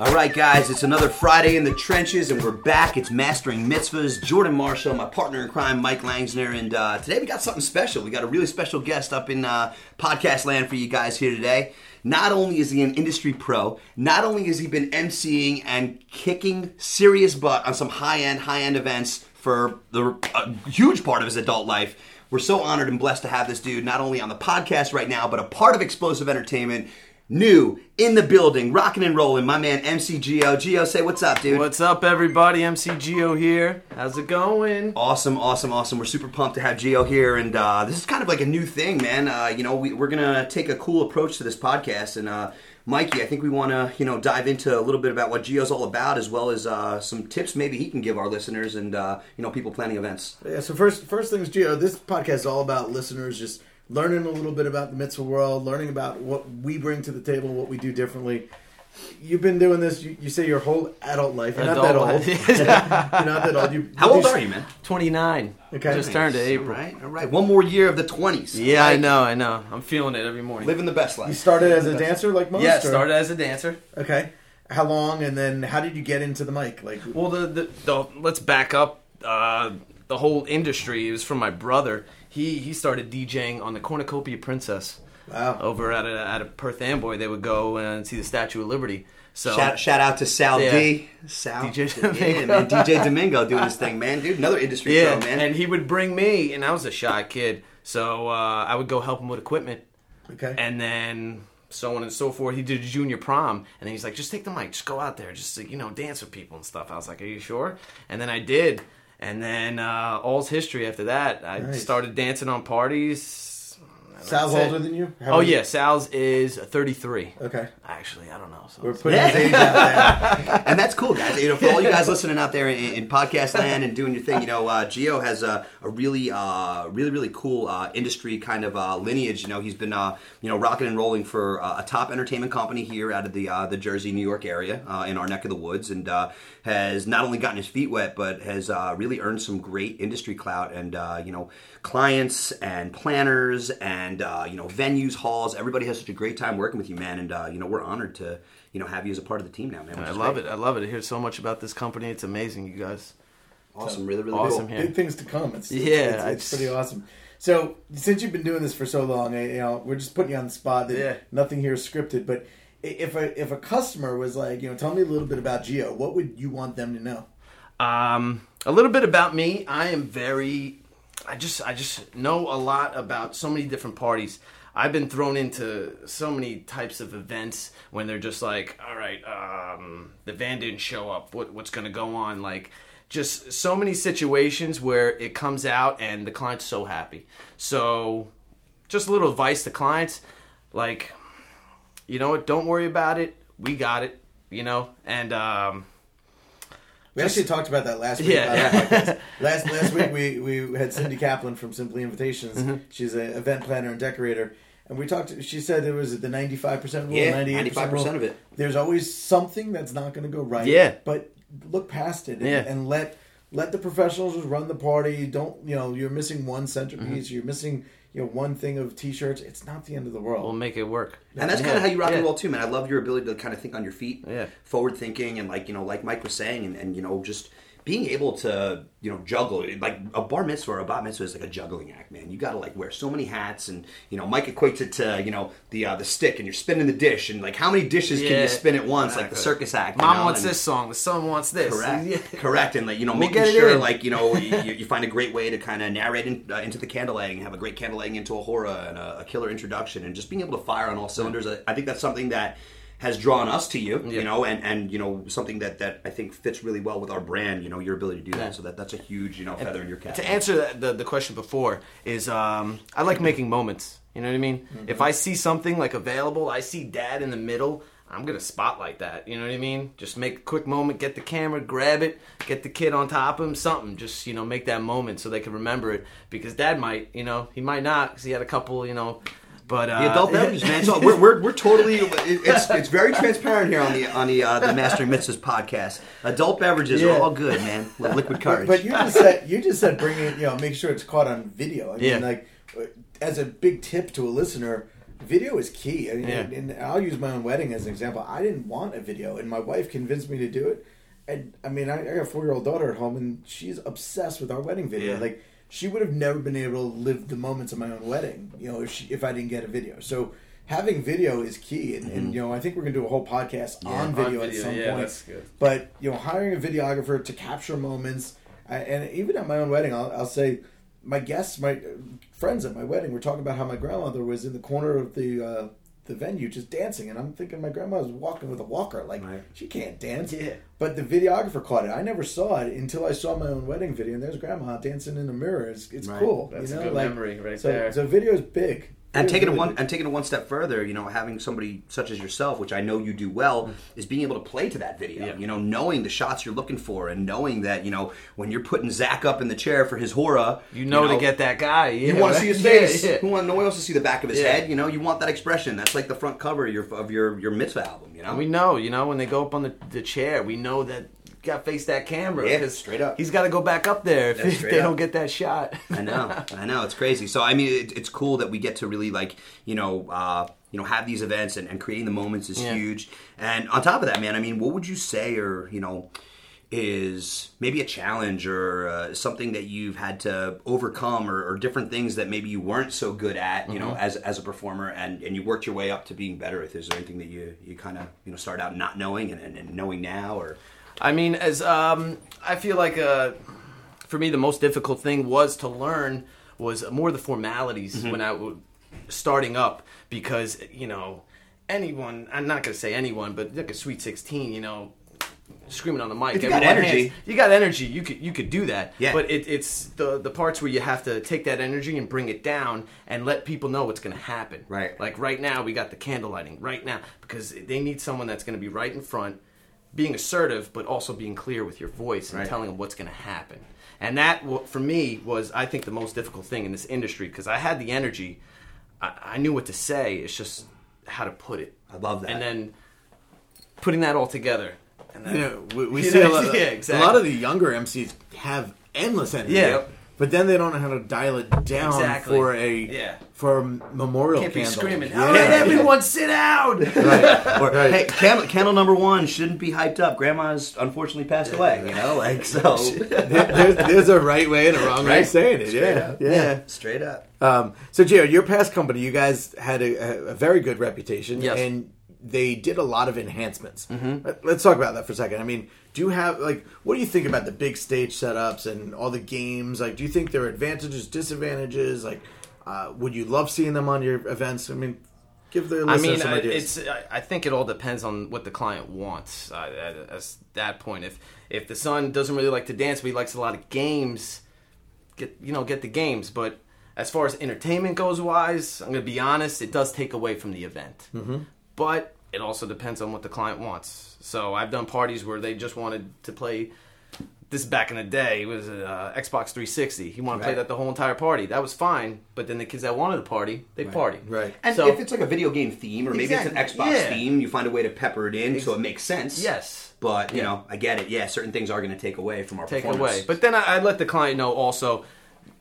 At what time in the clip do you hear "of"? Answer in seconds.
21.22-21.26, 25.74-25.80, 38.22-38.28, 67.88-67.96, 88.62-88.68, 128.64-128.76, 133.24-133.32, 135.44-135.48, 149.40-149.46, 177.00-177.12, 208.14-208.22, 218.78-218.96, 220.06-220.12, 221.78-221.82, 223.54-223.60, 245.82-245.90, 273.38-273.46, 307.72-307.78, 324.98-325.14, 354.24-354.30, 356.66-356.72, 356.94-357.10, 374.02-374.08, 387.96-388.06, 437.16-437.24, 455.22-455.28, 463.08-463.16, 483.54-483.68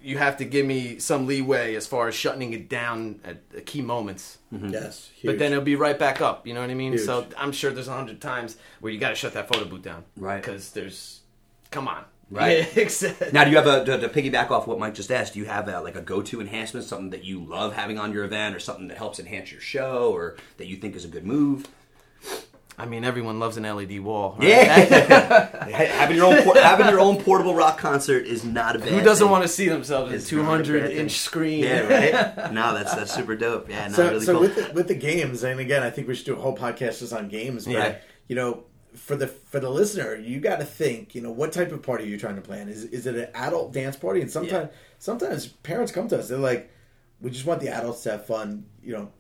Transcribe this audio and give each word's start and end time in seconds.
you 0.02 0.18
have 0.18 0.38
to 0.38 0.46
give 0.46 0.66
me 0.66 1.00
some 1.00 1.28
leeway 1.28 1.76
as 1.76 1.88
far 1.88 2.08
as 2.08 2.16
shutting 2.16 2.54
it 2.54 2.70
down 2.70 3.20
at, 3.24 3.38
at 3.56 3.66
key 3.66 3.82
moments. 3.82 4.38
Mm-hmm. 4.54 4.70
yes, 4.70 5.10
But 5.24 5.40
then 5.40 5.52
it'll 5.52 5.64
be 5.64 5.76
right 5.76 5.98
back 5.98 6.22
up. 6.22 6.48
You 6.48 6.54
know 6.54 6.62
what 6.62 6.70
I 6.70 6.76
mean? 6.76 6.94
Huge. 6.94 7.06
So 7.06 7.28
I'm 7.38 7.52
sure 7.52 7.72
there's 7.72 7.88
a 7.88 7.94
hundred 7.94 8.22
times 8.22 8.58
where 8.80 8.92
you 8.92 9.00
got 9.00 9.10
to 9.10 9.16
shut 9.16 9.34
that 9.34 9.48
photo 9.48 9.66
booth 9.66 9.82
down, 9.82 10.06
Right. 10.16 10.42
Because 10.42 10.72
there's, 10.72 11.22
come 11.72 11.88
on, 11.88 12.06
Right. 12.30 12.58
Yeah, 12.60 12.66
exactly. 12.82 13.30
Now, 13.32 13.46
do 13.46 13.52
you 13.52 13.58
have 13.58 13.68
a 13.68 13.86
to, 13.86 13.98
to 14.00 14.10
piggyback 14.10 14.52
off 14.52 14.68
what 14.68 14.80
Mike 14.80 14.94
just 14.94 15.12
asked? 15.12 15.34
Do 15.34 15.40
you 15.40 15.46
have 15.46 15.68
a, 15.70 15.80
like 15.80 15.96
a 15.96 16.02
go-to 16.02 16.42
enhancement, 16.42 16.86
something 16.86 17.12
that 17.12 17.24
you 17.24 17.40
love 17.40 17.74
having 17.74 17.98
on 17.98 18.12
your 18.12 18.26
event, 18.26 18.56
or 18.56 18.60
something 18.60 18.88
that 18.90 18.98
helps 18.98 19.20
enhance 19.20 19.52
your 19.52 19.62
show, 19.62 20.12
or 20.14 20.36
that 20.58 20.68
you 20.68 20.76
think 20.76 20.96
is 20.96 21.06
a 21.06 21.08
good 21.08 21.26
move? 21.26 21.68
I 22.80 22.86
mean, 22.86 23.04
everyone 23.04 23.40
loves 23.40 23.58
an 23.58 23.64
LED 23.64 24.00
wall. 24.02 24.36
Right? 24.38 24.50
Yeah, 24.50 24.68
having 25.98 26.16
your 26.16 26.28
own 26.28 26.44
por- 26.44 26.58
having 26.58 26.88
your 26.88 27.00
own 27.00 27.18
portable 27.22 27.56
rock 27.56 27.80
concert 27.80 28.26
is 28.28 28.44
not 28.46 28.76
a 28.76 28.80
bad. 28.80 28.90
Who 28.90 29.02
doesn't 29.02 29.26
thing. 29.26 29.32
want 29.32 29.44
to 29.44 29.48
see 29.48 29.68
themselves 29.68 30.12
in 30.12 30.18
It's 30.18 30.32
a 30.32 30.36
not 30.36 30.42
200 30.44 30.88
thing. 30.90 30.98
inch 30.98 31.18
screen? 31.20 31.64
Yeah, 31.64 31.80
right. 31.82 32.54
No, 32.54 32.74
that's 32.76 32.94
that's 32.94 33.14
super 33.14 33.36
dope. 33.36 33.68
Yeah, 33.70 33.88
no, 33.88 33.94
so, 33.96 34.08
really 34.12 34.26
so 34.26 34.32
cool. 34.34 34.42
with 34.42 34.56
the, 34.56 34.74
with 34.74 34.88
the 34.88 34.96
games, 34.96 35.44
and 35.44 35.60
again, 35.60 35.82
I 35.82 35.90
think 35.90 36.08
we 36.08 36.14
should 36.14 36.28
do 36.28 36.34
a 36.36 36.40
whole 36.40 36.56
podcast 36.56 37.00
just 37.00 37.14
on 37.14 37.30
games. 37.30 37.66
But 37.66 37.72
Yeah. 37.74 37.96
you 38.28 38.36
know, 38.36 38.64
for 38.94 39.16
the 39.16 39.26
for 39.28 39.60
the 39.60 39.70
listener, 39.72 40.16
you 40.16 40.40
got 40.40 40.60
to 40.60 40.66
think. 40.66 41.16
You 41.16 41.22
know, 41.22 41.32
what 41.32 41.52
type 41.54 41.72
of 41.72 41.82
party 41.82 42.04
are 42.04 42.08
you 42.08 42.20
trying 42.20 42.36
to 42.36 42.42
plan? 42.42 42.70
Is 42.70 42.84
is 42.84 43.08
it 43.08 43.16
an 43.16 43.30
adult 43.34 43.74
dance 43.74 43.96
party? 43.96 44.22
And 44.22 44.30
sometimes 44.30 44.70
sometimes 45.00 45.48
parents 45.48 45.92
come 45.92 46.08
to 46.10 46.20
us. 46.20 46.30
They're 46.30 46.38
like, 46.38 46.70
we 47.22 47.32
just 47.32 47.46
want 47.48 47.60
the 47.62 47.70
adults 47.70 48.04
to 48.04 48.12
have 48.12 48.28
fun. 48.28 48.66
You 48.84 48.94
know, 48.94 49.12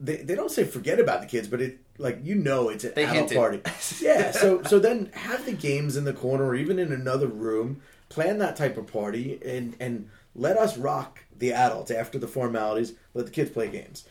they 0.00 0.16
they 0.16 0.34
don't 0.34 0.50
say 0.50 0.64
forget 0.64 1.00
about 1.00 1.20
the 1.20 1.26
kids, 1.26 1.48
but 1.48 1.60
it 1.60 1.78
like 1.98 2.20
you 2.22 2.34
know 2.34 2.68
it's 2.68 2.84
an 2.84 2.92
They 2.94 3.04
adult 3.04 3.30
hinted. 3.30 3.36
party. 3.38 3.60
yeah. 4.00 4.30
So 4.32 4.62
so 4.64 4.78
then 4.78 5.10
have 5.14 5.44
the 5.46 5.52
games 5.52 5.96
in 5.96 6.04
the 6.04 6.12
corner 6.12 6.44
or 6.44 6.54
even 6.54 6.78
in 6.78 6.92
another 6.92 7.26
room. 7.26 7.80
Plan 8.08 8.38
that 8.38 8.56
type 8.56 8.76
of 8.76 8.86
party 8.86 9.40
and 9.44 9.74
and 9.80 10.08
let 10.34 10.56
us 10.56 10.76
rock 10.76 11.20
the 11.38 11.52
adults 11.52 11.90
after 11.90 12.18
the 12.18 12.28
formalities. 12.28 12.92
Let 13.14 13.26
the 13.26 13.32
kids 13.32 13.50
play 13.50 13.68
games. 13.68 14.04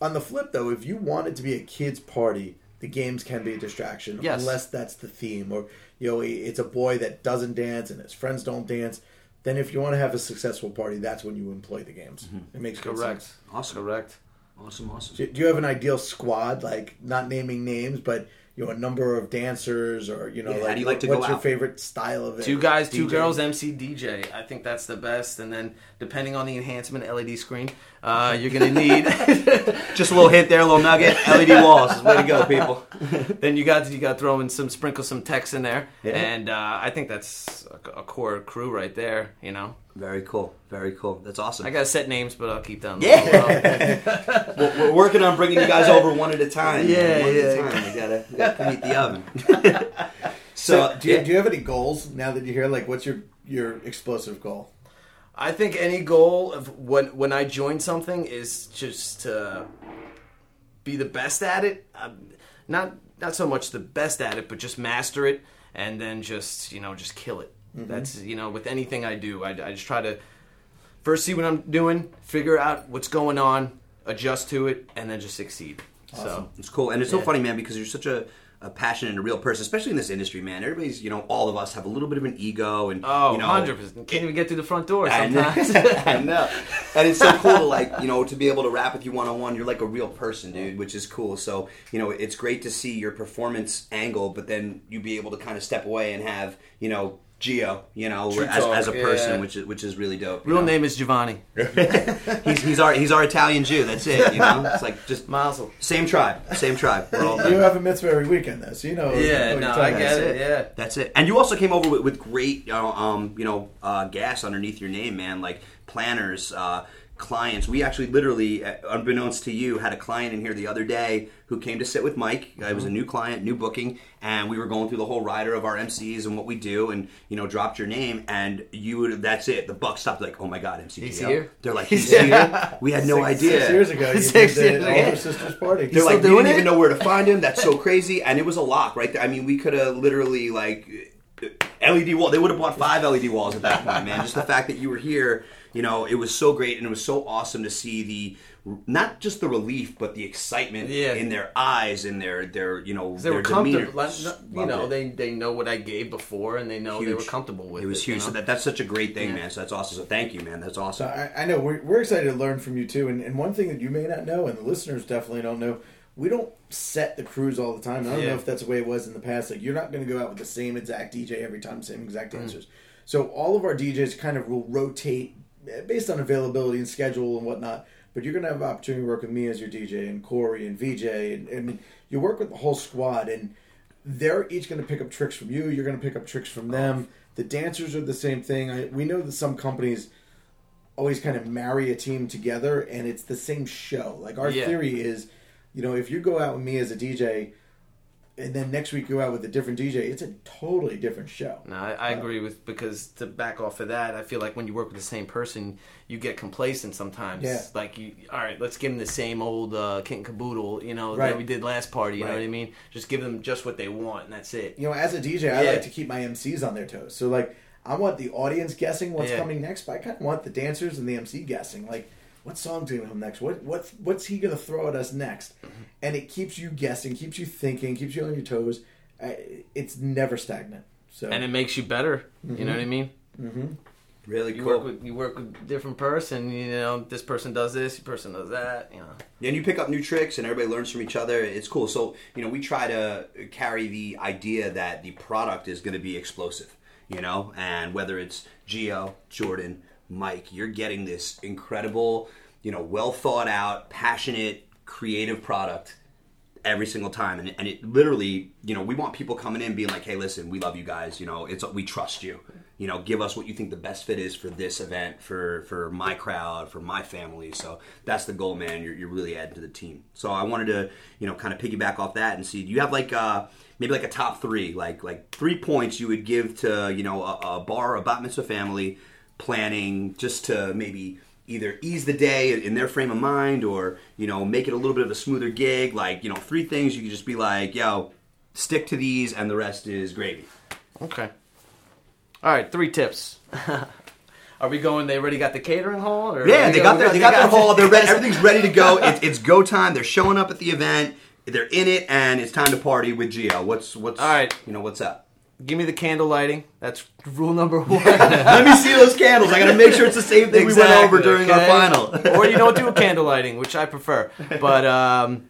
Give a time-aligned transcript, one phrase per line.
[0.00, 3.22] On the flip, though, if you want it to be a kids' party, the games
[3.24, 4.40] can be a distraction, Yes.
[4.40, 5.66] unless that's the theme, or
[5.98, 9.00] you know, it's a boy that doesn't dance and his friends don't dance.
[9.44, 12.24] Then, if you want to have a successful party, that's when you employ the games.
[12.24, 12.56] Mm-hmm.
[12.56, 13.22] It makes Correct.
[13.22, 13.36] sense.
[13.52, 13.84] Awesome.
[13.84, 14.16] Correct.
[14.58, 15.16] Awesome, awesome.
[15.16, 18.76] Do do you have an ideal squad, like not naming names, but you know, a
[18.76, 21.26] number of dancers, or you know, Yeah, how like, do you like to what's go
[21.28, 21.42] your out?
[21.42, 22.44] favorite style of it?
[22.44, 24.32] Two guys, two girls, MC DJ.
[24.32, 25.38] I think that's the best.
[25.38, 27.68] And then, depending on the enhancement LED screen,
[28.02, 29.04] uh, you're going to need.
[29.96, 31.16] Just a little hint there, a little nugget.
[31.26, 32.86] LED walls, way to go, people.
[33.40, 36.12] then you got you got to throw in some sprinkle some text in there, Yeah.
[36.12, 39.32] and uh, I think that's a, a core crew right there.
[39.42, 41.20] You know, Very cool, very cool.
[41.24, 41.66] That's awesome.
[41.66, 43.00] I got set names, but I'll keep them.
[43.02, 44.00] Yeah.
[44.58, 46.88] We're, we're working on bringing you guys over one at a time.
[46.88, 47.40] Yeah, one yeah.
[47.42, 47.84] At a time.
[47.94, 49.24] We gotta, we gotta meet the oven.
[50.54, 51.22] so, So, do you, yeah.
[51.22, 52.66] do you have any goals now that you're here?
[52.68, 54.70] Like, what's your your explosive goal?
[55.36, 59.66] I think any goal of when when I join something is just to
[60.84, 61.86] be the best at it.
[61.94, 62.28] Um,
[62.68, 65.42] not not so much the best at it, but just master it,
[65.74, 67.52] and then just you know just kill it.
[67.74, 70.18] That's you know with anything I do, I, I just try to
[71.02, 75.20] first see what I'm doing, figure out what's going on, adjust to it, and then
[75.20, 75.82] just succeed.
[76.14, 78.24] So It's cool, and it's so funny, man, because you're such a,
[78.60, 80.64] a passionate and a real person, especially in this industry, man.
[80.64, 83.32] Everybody's, you know, all of us have a little bit of an ego, and oh,
[83.32, 85.42] you know, 100 percent can't even get through the front door I know.
[85.42, 85.76] sometimes.
[86.06, 86.48] I know.
[86.94, 89.12] And it's so cool to like, you know, to be able to rap with you
[89.12, 89.56] one on one.
[89.56, 91.36] You're like a real person, dude, which is cool.
[91.36, 95.30] So, you know, it's great to see your performance angle, but then you be able
[95.32, 98.76] to kind of step away and have, you know, Geo, you know, True as, talk,
[98.76, 99.40] as a person, yeah.
[99.40, 100.46] which is which is really dope.
[100.46, 100.64] Real know?
[100.64, 101.42] name is Giovanni.
[102.44, 103.84] He's he's our he's our Italian Jew.
[103.84, 104.32] That's it.
[104.32, 105.70] You know, it's like just Mazel.
[105.78, 107.08] same tribe, same tribe.
[107.12, 109.12] We're all You have a mitzvah every weekend, though, so you know.
[109.12, 110.28] Yeah, what no, you're I get about.
[110.28, 110.36] it.
[110.36, 110.64] Yeah.
[110.76, 111.12] That's it.
[111.14, 114.80] And you also came over with, with great, uh, um, you know, uh, gas underneath
[114.80, 115.42] your name, man.
[115.42, 116.86] Like planners, uh,
[117.18, 117.66] clients.
[117.66, 121.28] We actually, literally, uh, unbeknownst to you, had a client in here the other day
[121.46, 122.52] who came to sit with Mike.
[122.60, 125.20] Uh, It was a new client, new booking, and we were going through the whole
[125.22, 128.64] rider of our MCs and what we do, and you know, dropped your name, and
[128.72, 128.98] you.
[128.98, 129.66] would That's it.
[129.66, 130.20] The buck stopped.
[130.20, 131.00] Like, oh my god, MC.
[131.02, 131.52] He's here?
[131.62, 132.78] They're like, he's here.
[132.80, 133.60] We had no Six- idea.
[133.60, 135.04] Six years ago, you Six did years the ago.
[135.04, 135.86] older sister's party.
[135.86, 137.40] They're like, we didn't even know where to find him.
[137.40, 138.22] That's so crazy.
[138.22, 139.22] And it was a lock right there.
[139.22, 140.86] I mean, we could have literally like
[141.80, 142.30] LED wall.
[142.30, 144.20] They would have bought five LED walls at that point, man.
[144.20, 145.44] Just the fact that you were here,
[145.76, 148.36] you know, it was so great and it was so awesome to see the
[148.88, 151.12] not just the relief, but the excitement Yeah.
[151.12, 153.92] in their eyes and their their you know They their were comfortable.
[153.92, 154.88] like, no- You know, it.
[154.90, 157.86] they they know what I gave before, and they know they were comfortable with it.
[157.86, 158.22] It was you huge.
[158.24, 158.26] know?
[158.26, 159.34] So that that's such a great thing, Yeah.
[159.36, 159.50] man.
[159.50, 159.98] So that's awesome.
[159.98, 160.58] So thank you, man.
[160.60, 161.06] That's awesome.
[161.06, 163.54] So I, I know we're, we're excited to learn from you too, and, and one
[163.54, 165.78] thing that you may not know, and the listeners definitely don't know,
[166.16, 168.04] we don't set the crews all the time.
[168.08, 168.28] I don't Yeah.
[168.30, 169.50] know if that's the way it was in the past.
[169.52, 172.02] Like you're not going to go out with the same exact DJ every time, same
[172.02, 172.38] exact Mm.
[172.40, 172.66] dancers.
[173.04, 175.36] So all of our DJs kind of will rotate
[175.86, 177.86] based on availability and schedule and whatnot.
[178.14, 180.22] But you're going to have an opportunity to work with me as your DJ and
[180.22, 183.54] Corey and VJ, and, and you work with the whole squad and
[184.08, 185.68] they're each going to pick up tricks from you.
[185.68, 187.08] You're going to pick up tricks from them.
[187.34, 188.70] The dancers are the same thing.
[188.70, 190.08] I, we know that some companies
[190.94, 194.16] always kind of marry a team together, and it's the same show.
[194.20, 194.64] Like our Yeah.
[194.66, 195.26] theory is,
[195.74, 197.52] you know, if you go out with me as a DJ,
[198.38, 201.58] and then next week go out with a different DJ, it's a totally different show.
[201.64, 204.66] No, I, I agree with because to back off of that, I feel like when
[204.66, 207.42] you work with the same person, you get complacent sometimes.
[207.44, 207.62] Yeah.
[207.74, 210.94] Like you, all right, let's give them the same old uh, kit and caboodle, you
[210.94, 211.28] know, Right.
[211.30, 212.18] that we did last party.
[212.18, 212.74] You know what I mean?
[212.90, 214.78] Just give them just what they want, and that's it.
[214.78, 217.14] You know, as a DJ, I like to keep my MCs on their toes.
[217.16, 219.38] So like, I want the audience guessing what's Yeah.
[219.38, 221.86] coming next, but I kind of want the dancers and the MC guessing.
[221.86, 222.10] Like,
[222.46, 223.40] what song's gonna come next?
[223.40, 225.60] What what what's he gonna throw at us next?
[225.62, 225.82] Mm-hmm.
[226.00, 228.82] And it keeps you guessing, keeps you thinking, keeps you on your toes.
[229.74, 230.84] It's never stagnant.
[231.10, 232.26] So And it makes you better.
[232.46, 232.90] You know what I mm-hmm.
[232.90, 233.10] mean?
[233.40, 233.66] Mm-hmm.
[234.26, 234.74] really You cool.
[234.74, 236.52] work with you work with different person.
[236.52, 238.92] You know, this person does this, this person does that.
[238.92, 239.08] You know.
[239.42, 242.14] and you pick up new tricks and everybody learns from each other it's cool so
[242.36, 246.16] you know we try to carry the idea that the product is going to be
[246.16, 246.76] explosive
[247.08, 252.28] you know and whether it's geo jordan mike you're getting this incredible
[252.62, 255.96] you know well thought out passionate creative product
[256.66, 259.88] every single time, and, and it literally, you know, we want people coming in being
[259.88, 261.20] like, "Hey, listen, we love you guys.
[261.20, 262.40] You know, it's we trust you.
[262.76, 265.62] You know, give us what you think the best fit is for this event, for
[265.62, 267.52] for my crowd, for my family.
[267.52, 268.82] So that's the goal, man.
[268.82, 270.04] You're, you're really adding to the team.
[270.12, 272.64] So I wanted to, you know, kind of piggyback off that and see.
[272.64, 273.46] Do you have like uh,
[273.78, 277.22] maybe like a top three, like like three points you would give to you know
[277.22, 278.98] a, a bar, a bat mitzvah family
[279.38, 284.26] planning, just to maybe either ease the day in their frame of mind or you
[284.26, 286.96] know make it a little bit of a smoother gig like you know three things
[286.96, 288.10] you could just be like yo
[288.52, 290.44] stick to these and the rest is gravy
[291.00, 291.28] Okay.
[292.42, 293.38] All right, three tips.
[294.60, 295.06] Are we going?
[295.06, 296.34] They already got the catering hall?
[296.34, 298.62] Or yeah they go- got we their they got their hall they're ready everything's ready
[298.62, 301.14] to go it's, it's go time they're showing up at the event
[301.44, 304.52] they're in it and it's time to party with Geo what's what's All right.
[304.66, 305.25] you know what's up
[305.64, 306.64] Give me the candle lighting.
[306.80, 308.04] That's rule number one.
[308.04, 310.90] let me see those candles I gotta make sure it's the same thing we went
[310.90, 314.30] over during our final or you don't do a candle lighting, which I prefer.
[314.60, 315.48] But um,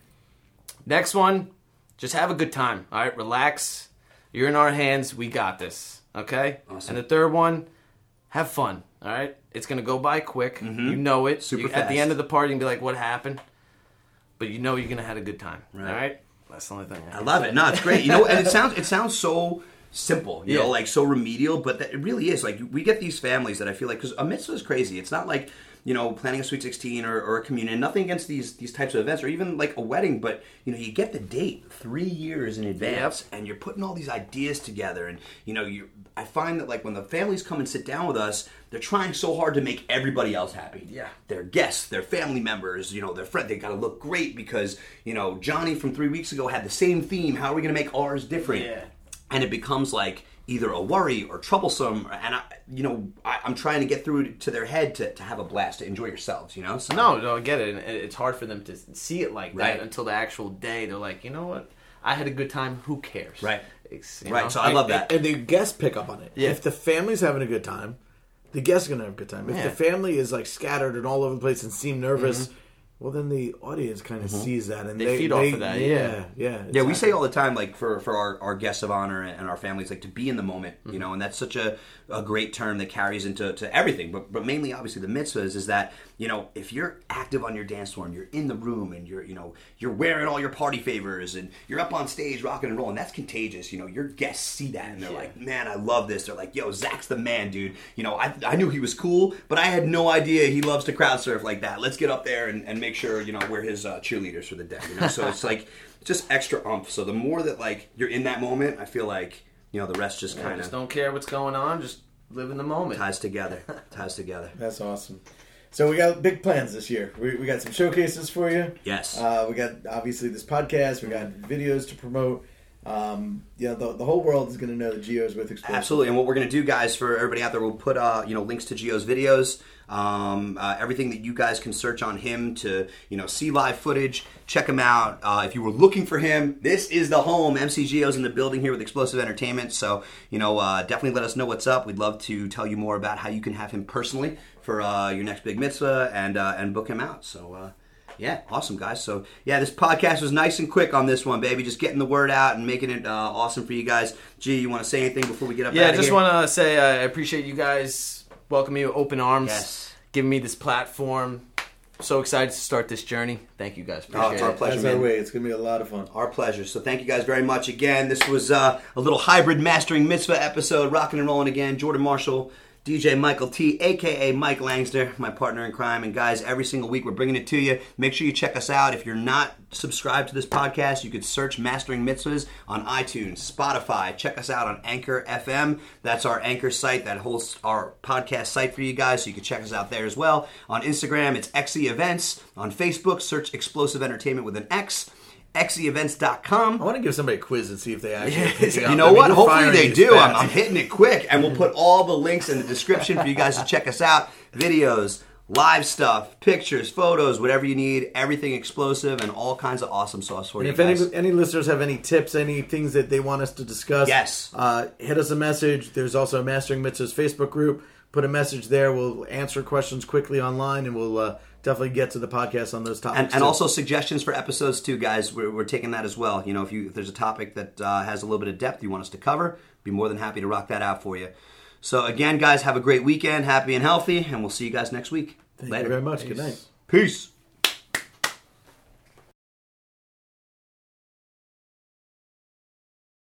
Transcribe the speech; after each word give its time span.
next 0.86 1.14
one, 1.14 1.50
just 1.96 2.14
have 2.14 2.30
a 2.30 2.34
good 2.34 2.52
time. 2.52 2.86
All 2.92 3.00
right, 3.00 3.16
relax. 3.16 3.88
You're 4.32 4.48
in 4.48 4.54
our 4.56 4.70
hands. 4.70 5.14
We 5.14 5.28
got 5.28 5.58
this. 5.58 6.02
Okay. 6.14 6.58
Awesome. 6.70 6.96
And 6.96 7.04
the 7.04 7.08
third 7.08 7.32
one, 7.32 7.66
have 8.28 8.48
fun. 8.50 8.82
All 9.02 9.08
right. 9.10 9.36
It's 9.52 9.66
gonna 9.66 9.82
go 9.82 9.98
by 9.98 10.20
quick. 10.20 10.60
You 10.62 10.70
know 10.96 11.26
it. 11.26 11.38
Mm-hmm. 11.38 11.40
Super 11.42 11.62
You- 11.68 11.72
At 11.74 11.88
the 11.88 11.98
end 11.98 12.10
of 12.12 12.16
the 12.16 12.24
party, 12.24 12.52
you 12.52 12.58
be 12.60 12.64
like, 12.66 12.80
"What 12.82 12.96
happened?" 12.96 13.40
But 14.38 14.48
you 14.48 14.58
know 14.58 14.76
you're 14.76 14.88
gonna 14.88 15.02
have 15.02 15.16
a 15.16 15.20
good 15.22 15.40
time. 15.40 15.62
Right. 15.72 15.88
All 15.88 15.94
right. 15.96 16.20
That's 16.50 16.68
the 16.68 16.74
only 16.74 16.86
thing. 16.86 17.02
I 17.12 17.20
love 17.20 17.42
it. 17.44 17.54
No, 17.54 17.68
it's 17.68 17.80
great. 17.80 18.04
You 18.04 18.12
know, 18.12 18.26
and 18.26 18.46
it 18.46 18.50
sounds 18.50 18.78
it 18.78 18.84
sounds 18.84 19.16
so 19.16 19.62
simple, 19.96 20.42
you 20.46 20.54
Yeah. 20.56 20.62
know, 20.64 20.70
like 20.70 20.86
so 20.86 21.02
remedial, 21.02 21.58
but 21.58 21.78
that, 21.78 21.92
it 21.92 21.98
really 21.98 22.28
is. 22.30 22.44
Like 22.44 22.60
we 22.70 22.82
get 22.82 23.00
these 23.00 23.18
families 23.18 23.58
that 23.58 23.68
I 23.68 23.72
feel 23.72 23.88
like 23.88 23.98
because 23.98 24.12
a 24.18 24.24
mitzvah 24.24 24.52
is 24.52 24.62
crazy. 24.62 24.98
It's 24.98 25.10
not 25.12 25.26
like 25.26 25.50
you 25.84 25.94
know 25.94 26.12
planning 26.12 26.40
a 26.40 26.44
sweet 26.44 26.62
sixteen 26.62 27.04
or, 27.04 27.20
or 27.20 27.38
a 27.38 27.44
communion. 27.44 27.78
Nothing 27.80 28.04
against 28.04 28.28
these 28.28 28.56
these 28.56 28.72
types 28.72 28.94
of 28.94 29.00
events 29.00 29.22
or 29.22 29.28
even 29.28 29.56
like 29.56 29.76
a 29.76 29.80
wedding, 29.80 30.20
but 30.20 30.42
you 30.64 30.72
know 30.72 30.78
you 30.78 30.92
get 30.92 31.12
the 31.12 31.18
date 31.20 31.64
three 31.70 32.04
years 32.04 32.58
in 32.58 32.64
advance, 32.64 33.24
and 33.32 33.46
you're 33.46 33.56
putting 33.56 33.82
all 33.82 33.94
these 33.94 34.08
ideas 34.08 34.58
together, 34.60 35.06
and 35.06 35.18
you 35.44 35.54
know 35.54 35.64
you. 35.64 35.88
I 36.18 36.24
find 36.24 36.58
that 36.60 36.68
like 36.68 36.82
when 36.82 36.94
the 36.94 37.02
families 37.02 37.42
come 37.42 37.58
and 37.58 37.68
sit 37.68 37.84
down 37.84 38.06
with 38.06 38.16
us, 38.16 38.48
they're 38.70 38.80
trying 38.80 39.12
so 39.12 39.36
hard 39.36 39.52
to 39.54 39.60
make 39.60 39.84
everybody 39.90 40.34
else 40.34 40.54
happy. 40.54 40.86
Yeah. 40.90 41.08
their 41.28 41.42
guests, 41.42 41.88
their 41.88 42.02
family 42.02 42.40
members, 42.40 42.90
you 42.92 43.02
know, 43.02 43.12
their 43.12 43.26
friend. 43.26 43.50
They 43.50 43.56
got 43.56 43.68
to 43.68 43.74
look 43.74 44.00
great 44.00 44.34
because 44.34 44.78
you 45.04 45.12
know 45.14 45.36
Johnny 45.38 45.74
from 45.74 45.94
three 45.94 46.08
weeks 46.08 46.32
ago 46.32 46.48
had 46.48 46.64
the 46.64 46.70
same 46.70 47.00
theme. 47.02 47.36
How 47.36 47.52
are 47.52 47.54
we 47.54 47.62
going 47.62 47.74
to 47.74 47.80
make 47.80 47.94
ours 47.94 48.24
different? 48.24 48.64
Yeah. 48.64 48.84
And 49.30 49.42
it 49.42 49.50
becomes 49.50 49.92
like 49.92 50.24
either 50.46 50.70
a 50.70 50.80
worry 50.80 51.24
or 51.24 51.38
troublesome. 51.38 52.08
And 52.12 52.34
I, 52.36 52.42
you 52.68 52.82
know, 52.84 53.08
I, 53.24 53.40
I'm 53.44 53.54
trying 53.54 53.80
to 53.80 53.86
get 53.86 54.04
through 54.04 54.34
to 54.34 54.50
their 54.52 54.64
head 54.66 54.94
to, 54.96 55.12
to 55.14 55.22
have 55.24 55.38
a 55.40 55.44
blast, 55.44 55.80
to 55.80 55.86
enjoy 55.86 56.06
yourselves. 56.06 56.56
You 56.56 56.62
know, 56.62 56.78
so, 56.78 56.94
No, 56.94 57.18
no, 57.18 57.36
I 57.36 57.40
get 57.40 57.60
it. 57.60 57.70
And 57.70 57.78
it's 57.78 58.14
hard 58.14 58.36
for 58.36 58.46
them 58.46 58.62
to 58.64 58.76
see 58.94 59.22
it 59.22 59.32
like 59.32 59.52
Right. 59.54 59.76
that 59.76 59.82
until 59.82 60.04
the 60.04 60.12
actual 60.12 60.50
day. 60.50 60.86
They're 60.86 60.96
like, 60.96 61.24
you 61.24 61.30
know 61.30 61.46
what? 61.46 61.70
I 62.04 62.14
had 62.14 62.28
a 62.28 62.30
good 62.30 62.50
time. 62.50 62.82
Who 62.84 63.00
cares? 63.00 63.42
Right. 63.42 63.62
You 63.90 64.00
right. 64.30 64.44
know? 64.44 64.48
So 64.48 64.60
I 64.60 64.72
love 64.72 64.88
that. 64.88 65.10
And 65.10 65.24
the 65.24 65.34
guests 65.34 65.76
pick 65.76 65.96
up 65.96 66.08
on 66.08 66.22
it. 66.22 66.30
Yeah. 66.36 66.50
If 66.50 66.62
the 66.62 66.70
family's 66.72 67.20
having 67.20 67.42
a 67.42 67.46
good 67.46 67.64
time, 67.64 67.96
the 68.52 68.60
guests 68.60 68.86
are 68.88 68.90
going 68.90 69.00
to 69.00 69.06
have 69.06 69.14
a 69.14 69.16
good 69.16 69.28
time. 69.28 69.50
If 69.50 69.56
Yeah. 69.56 69.64
the 69.64 69.70
family 69.70 70.16
is 70.18 70.30
like 70.30 70.46
scattered 70.46 70.94
and 70.94 71.04
all 71.04 71.24
over 71.24 71.34
the 71.34 71.40
place 71.40 71.64
and 71.64 71.72
seem 71.72 72.00
nervous, 72.00 72.46
Mm-hmm. 72.46 72.56
Well, 72.98 73.12
then 73.12 73.28
the 73.28 73.54
audience 73.60 74.00
kind 74.00 74.24
of 74.24 74.30
mm-hmm. 74.30 74.40
sees 74.40 74.68
that 74.68 74.86
and 74.86 74.98
They 74.98 75.04
they, 75.04 75.18
feed 75.18 75.32
off 75.32 75.52
of 75.52 75.60
that, 75.60 75.78
Yeah, 75.78 75.86
yeah. 75.86 76.24
yeah. 76.36 76.62
Yeah, 76.72 76.82
we 76.82 76.94
say 76.94 77.10
all 77.10 77.22
the 77.22 77.28
time, 77.28 77.54
like 77.54 77.76
for, 77.76 78.00
for 78.00 78.16
our, 78.16 78.40
our 78.40 78.54
guests 78.54 78.82
of 78.82 78.90
honor 78.90 79.22
and 79.22 79.48
our 79.48 79.56
families, 79.56 79.90
like 79.90 80.00
to 80.02 80.08
be 80.08 80.28
in 80.28 80.36
the 80.36 80.42
moment, 80.42 80.76
you 80.84 80.92
mm-hmm. 80.92 81.00
know, 81.00 81.12
and 81.12 81.20
that's 81.20 81.36
such 81.36 81.56
a, 81.56 81.78
a 82.08 82.22
great 82.22 82.52
term 82.52 82.78
that 82.78 82.88
carries 82.88 83.26
into 83.26 83.52
to 83.52 83.74
everything, 83.74 84.12
but 84.12 84.32
but 84.32 84.46
mainly 84.46 84.72
obviously 84.72 85.02
the 85.02 85.08
mitzvahs 85.08 85.56
is 85.56 85.66
that 85.66 85.92
you 86.18 86.28
know 86.28 86.48
if 86.54 86.72
you're 86.72 87.00
active 87.10 87.44
on 87.44 87.54
your 87.54 87.64
dance 87.64 87.92
floor 87.92 88.06
and 88.06 88.14
you're 88.14 88.28
in 88.32 88.46
the 88.46 88.54
room 88.54 88.92
and 88.92 89.08
you're 89.08 89.24
you 89.24 89.34
know 89.34 89.54
you're 89.78 89.92
wearing 89.92 90.26
all 90.26 90.38
your 90.38 90.50
party 90.50 90.78
favors 90.78 91.34
and 91.34 91.50
you're 91.66 91.80
up 91.80 91.92
on 91.92 92.06
stage 92.06 92.42
rocking 92.42 92.70
and 92.70 92.78
rolling, 92.78 92.94
that's 92.94 93.12
contagious. 93.12 93.72
You 93.72 93.80
know, 93.80 93.86
your 93.86 94.04
guests 94.04 94.46
see 94.46 94.68
that 94.68 94.90
and 94.90 95.02
they're 95.02 95.10
like, 95.10 95.36
man, 95.36 95.66
I 95.66 95.74
love 95.74 96.06
this. 96.06 96.26
They're 96.26 96.36
like, 96.36 96.54
yo, 96.54 96.70
Zach's 96.70 97.08
the 97.08 97.16
man, 97.16 97.50
dude. 97.50 97.74
You 97.96 98.04
know, 98.04 98.14
I, 98.14 98.34
I 98.46 98.56
knew 98.56 98.70
he 98.70 98.80
was 98.80 98.94
cool, 98.94 99.34
but 99.48 99.58
I 99.58 99.64
had 99.64 99.88
no 99.88 100.08
idea 100.08 100.46
he 100.46 100.62
loves 100.62 100.84
to 100.84 100.92
crowd 100.92 101.20
surf 101.20 101.42
like 101.42 101.62
that. 101.62 101.80
Let's 101.80 101.96
get 101.96 102.10
up 102.10 102.24
there 102.24 102.48
and, 102.48 102.64
and 102.66 102.78
make 102.86 102.94
sure 102.94 103.20
you 103.20 103.32
know 103.32 103.40
we're 103.50 103.62
his 103.62 103.84
uh, 103.84 103.98
cheerleaders 104.00 104.44
for 104.44 104.54
the 104.54 104.64
day. 104.64 104.78
You 104.88 105.00
know, 105.00 105.08
so 105.08 105.26
it's 105.28 105.42
like 105.42 105.68
just 106.04 106.30
extra 106.30 106.66
umph. 106.66 106.90
So 106.90 107.04
the 107.04 107.12
more 107.12 107.42
that 107.42 107.58
like 107.58 107.90
you're 107.96 108.08
in 108.08 108.24
that 108.24 108.40
moment, 108.40 108.78
I 108.78 108.84
feel 108.84 109.06
like 109.06 109.44
you 109.72 109.80
know 109.80 109.86
the 109.86 109.98
rest 109.98 110.20
just 110.20 110.40
kind 110.40 110.58
just 110.58 110.68
of 110.68 110.78
don't 110.78 110.90
care 110.90 111.12
what's 111.12 111.26
going 111.26 111.56
on. 111.56 111.82
Just 111.82 112.00
live 112.30 112.50
in 112.50 112.56
the 112.56 112.62
moment. 112.62 112.98
ties 112.98 113.18
together. 113.18 113.62
ties 113.90 114.14
together. 114.14 114.50
That's 114.56 114.80
awesome. 114.80 115.20
So 115.72 115.90
we 115.90 115.96
got 115.96 116.22
big 116.22 116.42
plans 116.42 116.72
this 116.72 116.88
year. 116.88 117.12
We, 117.18 117.36
we 117.36 117.44
got 117.44 117.60
some 117.60 117.72
showcases 117.72 118.30
for 118.30 118.50
you. 118.50 118.72
Yes. 118.84 119.18
Uh, 119.18 119.46
we 119.48 119.54
got 119.54 119.72
obviously 119.90 120.28
this 120.28 120.44
podcast. 120.44 121.02
We 121.02 121.08
got 121.08 121.32
videos 121.32 121.88
to 121.88 121.94
promote. 121.96 122.46
Um, 122.86 123.42
yeah, 123.58 123.74
the, 123.74 123.94
the 123.94 124.04
whole 124.04 124.22
world 124.22 124.48
is 124.48 124.56
going 124.56 124.70
to 124.70 124.76
know 124.76 124.92
that 124.92 125.02
Geo's 125.02 125.34
with 125.34 125.50
Explosive. 125.50 125.74
Absolutely, 125.74 126.08
and 126.08 126.16
what 126.16 126.24
we're 126.24 126.34
going 126.34 126.46
to 126.46 126.50
do, 126.50 126.62
guys, 126.62 126.94
for 126.94 127.16
everybody 127.16 127.42
out 127.42 127.50
there, 127.50 127.60
we'll 127.60 127.72
put 127.72 127.96
uh, 127.96 128.22
you 128.26 128.34
know 128.34 128.42
links 128.42 128.64
to 128.66 128.76
Geo's 128.76 129.04
videos, 129.04 129.60
um, 129.88 130.56
uh, 130.60 130.76
everything 130.78 131.10
that 131.10 131.20
you 131.20 131.34
guys 131.34 131.58
can 131.58 131.72
search 131.72 132.00
on 132.00 132.16
him 132.18 132.54
to 132.56 132.86
you 133.08 133.16
know 133.16 133.26
see 133.26 133.50
live 133.50 133.76
footage. 133.76 134.24
Check 134.46 134.68
him 134.68 134.78
out. 134.78 135.18
Uh, 135.24 135.42
if 135.44 135.56
you 135.56 135.62
were 135.62 135.72
looking 135.72 136.06
for 136.06 136.18
him, 136.18 136.58
this 136.60 136.88
is 136.88 137.10
the 137.10 137.22
home. 137.22 137.56
MC 137.56 137.86
Geo's 137.86 138.14
in 138.14 138.22
the 138.22 138.30
building 138.30 138.60
here 138.60 138.70
with 138.70 138.80
Explosive 138.80 139.18
Entertainment. 139.18 139.72
So 139.72 140.04
you 140.30 140.38
know, 140.38 140.58
uh, 140.58 140.82
definitely 140.82 141.10
let 141.10 141.24
us 141.24 141.34
know 141.34 141.46
what's 141.46 141.66
up. 141.66 141.86
We'd 141.86 141.98
love 141.98 142.18
to 142.22 142.48
tell 142.48 142.68
you 142.68 142.76
more 142.76 142.94
about 142.94 143.18
how 143.18 143.30
you 143.30 143.40
can 143.40 143.54
have 143.54 143.72
him 143.72 143.84
personally 143.84 144.38
for 144.62 144.80
uh, 144.80 145.10
your 145.10 145.24
next 145.24 145.42
big 145.42 145.58
mitzvah 145.58 146.12
and 146.14 146.36
uh, 146.36 146.54
and 146.56 146.72
book 146.72 146.86
him 146.86 147.00
out. 147.00 147.24
So. 147.24 147.72
Uh, 148.16 148.22
yeah, 148.22 148.40
awesome 148.50 148.76
guys. 148.76 149.02
So 149.02 149.24
yeah, 149.44 149.60
this 149.60 149.70
podcast 149.70 150.22
was 150.22 150.32
nice 150.32 150.58
and 150.58 150.70
quick 150.70 150.94
on 150.94 151.06
this 151.06 151.24
one, 151.26 151.40
baby. 151.40 151.62
Just 151.62 151.78
getting 151.78 151.98
the 151.98 152.06
word 152.06 152.30
out 152.30 152.56
and 152.56 152.66
making 152.66 152.90
it 152.90 153.06
uh, 153.06 153.10
awesome 153.10 153.66
for 153.66 153.72
you 153.72 153.82
guys. 153.84 154.14
Gee, 154.38 154.60
you 154.60 154.70
want 154.70 154.82
to 154.82 154.88
say 154.88 155.04
anything 155.04 155.26
before 155.26 155.48
we 155.48 155.54
get 155.54 155.66
up? 155.66 155.74
Yeah, 155.74 155.88
outta 155.88 155.96
just 155.96 156.12
want 156.12 156.30
to 156.42 156.48
say 156.48 156.78
I 156.78 157.02
appreciate 157.04 157.44
you 157.44 157.54
guys 157.54 158.24
welcoming 158.48 158.82
me 158.82 158.86
with 158.86 158.96
open 158.96 159.20
arms, 159.20 159.48
Yes. 159.50 159.94
giving 160.12 160.30
me 160.30 160.38
this 160.38 160.54
platform. 160.54 161.42
So 162.00 162.20
excited 162.20 162.50
to 162.50 162.56
start 162.58 162.88
this 162.88 163.02
journey. 163.02 163.40
Thank 163.56 163.78
you 163.78 163.84
guys. 163.84 164.06
Oh, 164.12 164.28
it's 164.30 164.42
our 164.42 164.50
it. 164.50 164.58
pleasure, 164.58 164.80
That's 164.82 164.94
our 164.94 165.00
way. 165.00 165.16
It's 165.16 165.30
going 165.30 165.42
to 165.42 165.48
be 165.48 165.54
a 165.54 165.58
lot 165.58 165.80
of 165.80 165.88
fun. 165.88 166.06
Our 166.14 166.26
pleasure. 166.26 166.66
So 166.66 166.78
thank 166.78 167.00
you 167.00 167.06
guys 167.06 167.24
very 167.24 167.42
much 167.42 167.68
again. 167.70 168.08
This 168.10 168.28
was 168.28 168.50
uh, 168.50 168.82
a 168.96 169.00
little 169.00 169.18
hybrid 169.18 169.60
mastering 169.60 170.06
mitzvah 170.06 170.42
episode, 170.42 170.92
rocking 170.92 171.20
and 171.20 171.26
rolling 171.26 171.48
again. 171.48 171.78
Jordan 171.78 172.02
Marshall, 172.02 172.52
DJ 172.86 173.18
Michael 173.18 173.48
T, 173.48 173.80
aka 173.80 174.30
Mike 174.30 174.60
Langsner, 174.60 175.18
my 175.18 175.28
partner 175.28 175.66
in 175.66 175.72
crime. 175.72 176.04
And 176.04 176.14
guys, 176.14 176.40
every 176.42 176.64
single 176.64 176.88
week 176.88 177.04
we're 177.04 177.10
bringing 177.10 177.34
it 177.34 177.48
to 177.48 177.56
you. 177.56 177.80
Make 177.98 178.14
sure 178.14 178.28
you 178.28 178.32
check 178.32 178.54
us 178.54 178.70
out. 178.70 178.94
If 178.94 179.04
you're 179.04 179.16
not 179.16 179.56
subscribed 179.72 180.28
to 180.28 180.36
this 180.36 180.46
podcast, 180.46 181.02
you 181.02 181.10
could 181.10 181.24
search 181.24 181.58
Mastering 181.58 182.06
Mitzvahs 182.06 182.46
on 182.68 182.86
iTunes, 182.86 183.38
Spotify. 183.38 184.16
Check 184.16 184.38
us 184.38 184.50
out 184.50 184.68
on 184.68 184.80
Anchor 184.84 185.24
FM. 185.26 185.80
That's 186.02 186.24
our 186.24 186.40
Anchor 186.40 186.70
site 186.70 187.04
that 187.06 187.18
hosts 187.18 187.58
our 187.64 187.94
podcast 188.04 188.46
site 188.46 188.72
for 188.72 188.82
you 188.82 188.92
guys, 188.92 189.24
so 189.24 189.30
you 189.30 189.34
can 189.34 189.42
check 189.42 189.62
us 189.62 189.72
out 189.72 189.90
there 189.90 190.06
as 190.06 190.16
well. 190.16 190.48
On 190.68 190.80
Instagram, 190.82 191.34
it's 191.34 191.48
XE 191.48 191.90
Events. 191.90 192.40
On 192.56 192.70
Facebook, 192.70 193.20
search 193.20 193.52
Explosive 193.52 194.00
Entertainment 194.00 194.44
with 194.44 194.56
an 194.56 194.68
X. 194.70 195.10
XEEvents.com. 195.56 196.80
I 196.80 196.84
want 196.84 196.96
to 196.96 197.02
give 197.02 197.14
somebody 197.14 197.38
a 197.38 197.40
quiz 197.40 197.70
and 197.70 197.78
see 197.78 197.92
if 197.92 198.02
they 198.02 198.14
actually. 198.14 198.82
You 198.82 198.94
know 198.96 199.12
what? 199.12 199.30
Hopefully 199.30 199.70
they 199.70 199.90
do. 199.92 200.14
I'm. 200.16 200.36
I'm 200.36 200.48
hitting 200.48 200.76
it 200.76 200.88
quick, 200.90 201.26
and 201.30 201.42
we'll 201.42 201.56
put 201.56 201.72
all 201.74 202.04
the 202.04 202.16
links 202.16 202.48
in 202.48 202.58
the 202.58 202.64
description 202.66 203.18
for 203.18 203.26
you 203.26 203.34
guys 203.34 203.56
to 203.58 203.64
check 203.64 203.86
us 203.88 204.00
out. 204.00 204.28
Videos, 204.52 205.22
live 205.48 205.86
stuff, 205.86 206.38
pictures, 206.40 206.90
photos, 206.90 207.40
whatever 207.40 207.64
you 207.64 207.74
need. 207.74 208.10
Everything 208.14 208.52
explosive 208.54 209.20
and 209.20 209.30
all 209.30 209.56
kinds 209.56 209.82
of 209.82 209.90
awesome 209.90 210.22
sauce 210.22 210.50
for 210.50 210.58
And 210.62 210.66
you 210.66 210.72
if 210.72 210.80
any 210.80 211.14
any 211.14 211.32
listeners 211.32 211.66
have 211.66 211.80
any 211.80 211.98
tips, 211.98 212.34
any 212.34 212.62
things 212.62 212.92
that 212.94 213.10
they 213.10 213.20
want 213.20 213.42
us 213.42 213.52
to 213.52 213.64
discuss, 213.64 214.08
Yes. 214.08 214.50
uh, 214.54 214.88
hit 214.98 215.18
us 215.18 215.30
a 215.30 215.36
message. 215.36 215.92
There's 215.92 216.14
also 216.14 216.40
a 216.40 216.44
Mastering 216.44 216.82
Mitzvahs 216.82 217.14
Facebook 217.14 217.50
group. 217.50 217.82
Put 218.12 218.24
a 218.24 218.28
message 218.28 218.68
there. 218.68 218.92
We'll 218.92 219.26
answer 219.28 219.62
questions 219.62 220.04
quickly 220.04 220.40
online, 220.40 220.86
and 220.86 220.94
we'll 220.96 221.18
uh, 221.18 221.36
definitely 221.66 221.90
get 221.90 222.12
to 222.12 222.20
the 222.20 222.28
podcast 222.28 222.74
on 222.74 222.84
those 222.84 223.00
topics. 223.00 223.18
and, 223.18 223.34
and 223.34 223.42
also 223.42 223.66
suggestions 223.66 224.22
for 224.22 224.32
episodes 224.32 224.80
too, 224.80 224.96
guys. 224.96 225.34
We're, 225.34 225.50
we're 225.50 225.64
taking 225.64 225.90
that 225.90 226.04
as 226.04 226.16
well. 226.16 226.42
You 226.46 226.54
know, 226.54 226.62
if 226.62 226.70
you 226.70 226.86
if 226.86 226.94
there's 226.94 227.08
a 227.08 227.12
topic 227.12 227.56
that 227.56 227.80
uh, 227.80 228.04
has 228.04 228.22
a 228.22 228.26
little 228.26 228.38
bit 228.38 228.48
of 228.48 228.56
depth 228.56 228.82
you 228.84 228.88
want 228.88 229.02
us 229.02 229.08
to 229.10 229.18
cover, 229.18 229.58
be 229.82 229.90
more 229.90 230.08
than 230.08 230.16
happy 230.16 230.40
to 230.40 230.46
rock 230.46 230.68
that 230.68 230.80
out 230.80 231.02
for 231.02 231.16
you. 231.16 231.28
So 231.80 232.06
again, 232.06 232.38
guys, 232.38 232.62
have 232.62 232.76
a 232.76 232.80
great 232.80 233.02
weekend, 233.04 233.44
happy 233.44 233.74
and 233.74 233.82
healthy, 233.82 234.26
and 234.30 234.40
we'll 234.40 234.50
see 234.50 234.64
you 234.64 234.70
guys 234.70 234.92
next 234.92 235.10
week. 235.10 235.38
Thank 235.58 235.72
Later. 235.72 235.84
you 235.84 235.88
very 235.88 236.02
much. 236.02 236.26
Good 236.26 236.36
night. 236.36 236.64
Peace. 236.86 237.30